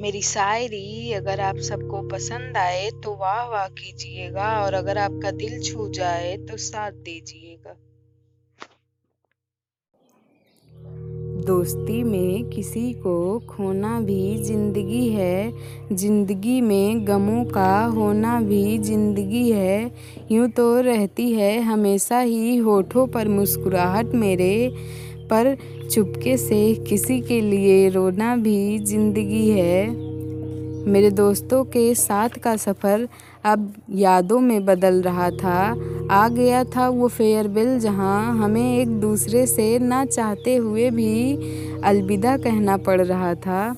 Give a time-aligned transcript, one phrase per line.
[0.00, 5.60] मेरी शायरी अगर आप सबको पसंद आए तो वाह वाह कीजिएगा और अगर आपका दिल
[5.62, 7.76] छू जाए तो साथ दीजिएगा।
[11.46, 15.52] दोस्ती में किसी को खोना भी ज़िंदगी है,
[15.92, 19.90] ज़िंदगी में गमों का होना भी ज़िंदगी है।
[20.32, 24.52] यूँ तो रहती है हमेशा ही होठों पर मुस्कुराहट मेरे
[25.32, 25.56] पर
[25.90, 29.88] चुपके से किसी के लिए रोना भी ज़िंदगी है।
[30.86, 33.08] मेरे दोस्तों के साथ का सफ़र
[33.44, 35.58] अब यादों में बदल रहा था।
[36.10, 42.36] आ गया था वो फेयरवेल जहाँ हमें एक दूसरे से ना चाहते हुए भी अलविदा
[42.36, 43.76] कहना पड़ रहा था।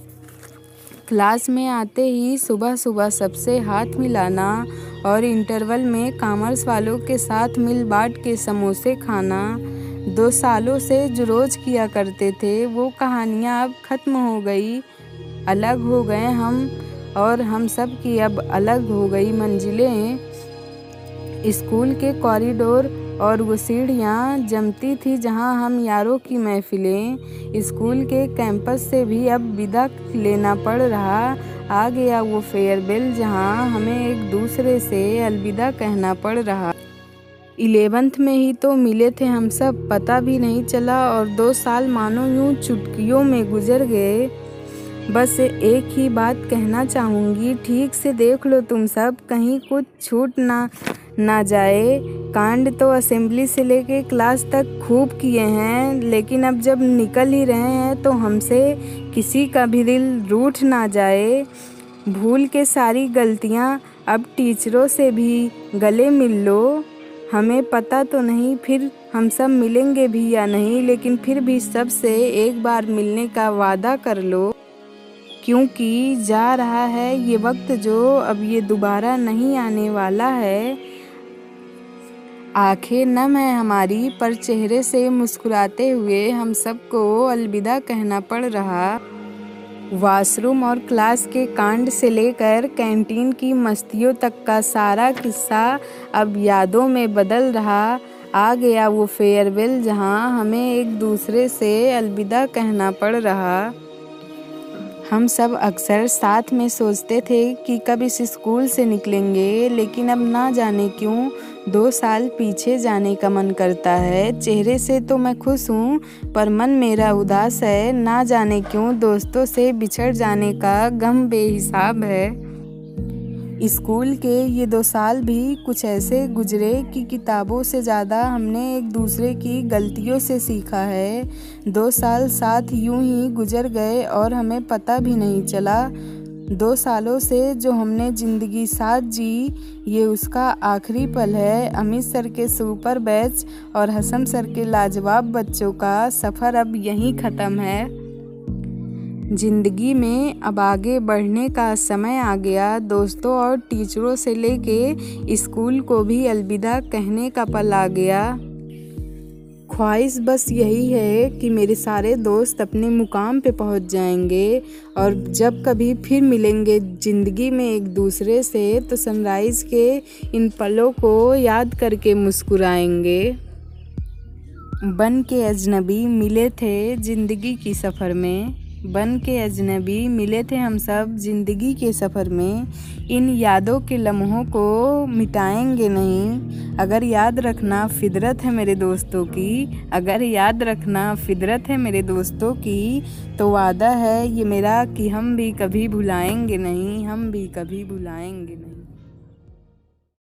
[1.09, 4.65] क्लास में आते ही सुबह सुबह सबसे हाथ मिलाना
[5.07, 9.43] और इंटरवल में कॉमर्स वालों के साथ मिल बांट के समोसे खाना
[10.09, 14.81] दो सालों से जो रोज़ किया करते थे, वो कहानियाँ अब ख़त्म हो गई,
[15.49, 16.71] अलग हो गए हम,
[17.17, 20.19] और हम सब की अब अलग हो गई मंजिलें।
[21.53, 28.27] स्कूल के कॉरिडोर और वो सीढ़ियाँ जमती थी जहाँ हम यारों की महफिलें। स्कूल के
[28.27, 31.37] कैंपस से भी अब विदा लेना पड़ रहा,
[31.71, 36.73] आ गया वो फेयरवेल जहाँ हमें एक दूसरे से अलविदा कहना पड़ रहा।
[37.63, 41.87] इलेवेंथ में ही तो मिले थे हम सब, पता भी नहीं चला और दो साल
[41.89, 44.31] मानो यूँ चुटकियों में गुजर गए।
[45.11, 50.39] बस एक ही बात कहना चाहूँगी, ठीक से देख लो तुम सब, कहीं कुछ छूट
[50.39, 50.69] ना
[51.19, 51.99] ना जाए।
[52.35, 57.45] कांड तो असेंबली से लेके क्लास तक खूब किए हैं, लेकिन अब जब निकल ही
[57.45, 58.61] रहे हैं तो हमसे
[59.15, 61.45] किसी का भी दिल रूठ ना जाए।
[62.09, 66.85] भूल के सारी गलतियाँ, अब टीचरों से भी गले मिल लो।
[67.33, 72.15] हमें पता तो नहीं फिर हम सब मिलेंगे भी या नहीं, लेकिन फिर भी सबसे
[72.27, 74.55] एक बार मिलने का वादा कर लो।
[75.45, 80.79] क्योंकि जा रहा है ये वक्त जो अब ये दोबारा नहीं आने वाला है।
[82.57, 89.01] आँखें नम है हमारी, पर चेहरे से मुस्कुराते हुए हम सबको अलविदा कहना पड़ रहा।
[89.93, 95.79] वॉशरूम और क्लास के कांड से लेकर कैंटीन की मस्तियों तक का सारा किस्सा
[96.15, 97.99] अब यादों में बदल रहा
[98.35, 103.73] आ गया वो फेयरवेल जहाँ हमें एक दूसरे से अलविदा कहना पड़ रहा।
[105.13, 110.19] हम सब अक्सर साथ में सोचते थे कि कब इस स्कूल से निकलेंगे, लेकिन अब
[110.19, 111.29] ना जाने क्यों
[111.69, 116.01] दो साल पीछे जाने का मन करता है। चेहरे से तो मैं खुश हूँ,
[116.35, 122.03] पर मन मेरा उदास है। ना जाने क्यों दोस्तों से बिछड़ जाने का गम बेहिसाब
[122.05, 122.52] है।
[123.63, 128.91] स्कूल के ये दो साल भी कुछ ऐसे गुजरे कि किताबों से ज़्यादा हमने एक
[128.93, 131.25] दूसरे की गलतियों से सीखा है।
[131.69, 135.89] दो साल साथ यूँ ही गुजर गए और हमें पता भी नहीं चला।
[136.53, 139.55] दो सालों से जो हमने ज़िंदगी साथ जी,
[139.89, 143.47] ये उसका आखिरी पल है। अमित सर के सुपर बैच
[143.77, 148.02] और हसन सर के लाजवाब बच्चों का सफ़र अब यहीं ख़त्म है।
[149.33, 155.81] ज़िंदगी में अब आगे बढ़ने का समय आ गया। दोस्तों और टीचरों से लेके स्कूल
[155.81, 158.25] को भी अलविदा कहने का पल आ गया।
[159.71, 164.63] ख्वाहिश बस यही है कि मेरे सारे दोस्त अपने मुकाम पे पहुँच जाएँगे
[164.99, 169.87] और जब कभी फिर मिलेंगे ज़िंदगी में एक दूसरे से तो सनराइज़ के
[170.37, 173.37] इन पलों को याद करके मुस्कुराएँगे।
[174.87, 180.77] बन के अजनबी मिले थे ज़िंदगी की सफ़र में। बन के अजनबी मिले थे हम
[180.79, 182.67] सब ज़िंदगी के सफ़र में।
[183.11, 189.89] इन यादों के लम्हों को मिटाएँगे नहीं। अगर याद रखना फिदरत है मेरे दोस्तों की,
[189.93, 193.03] अगर याद रखना फिदरत है मेरे दोस्तों की
[193.39, 198.57] तो वादा है ये मेरा कि हम भी कभी भुलाएँगे नहीं, हम भी कभी भुलाएँगे
[198.57, 198.82] नहीं।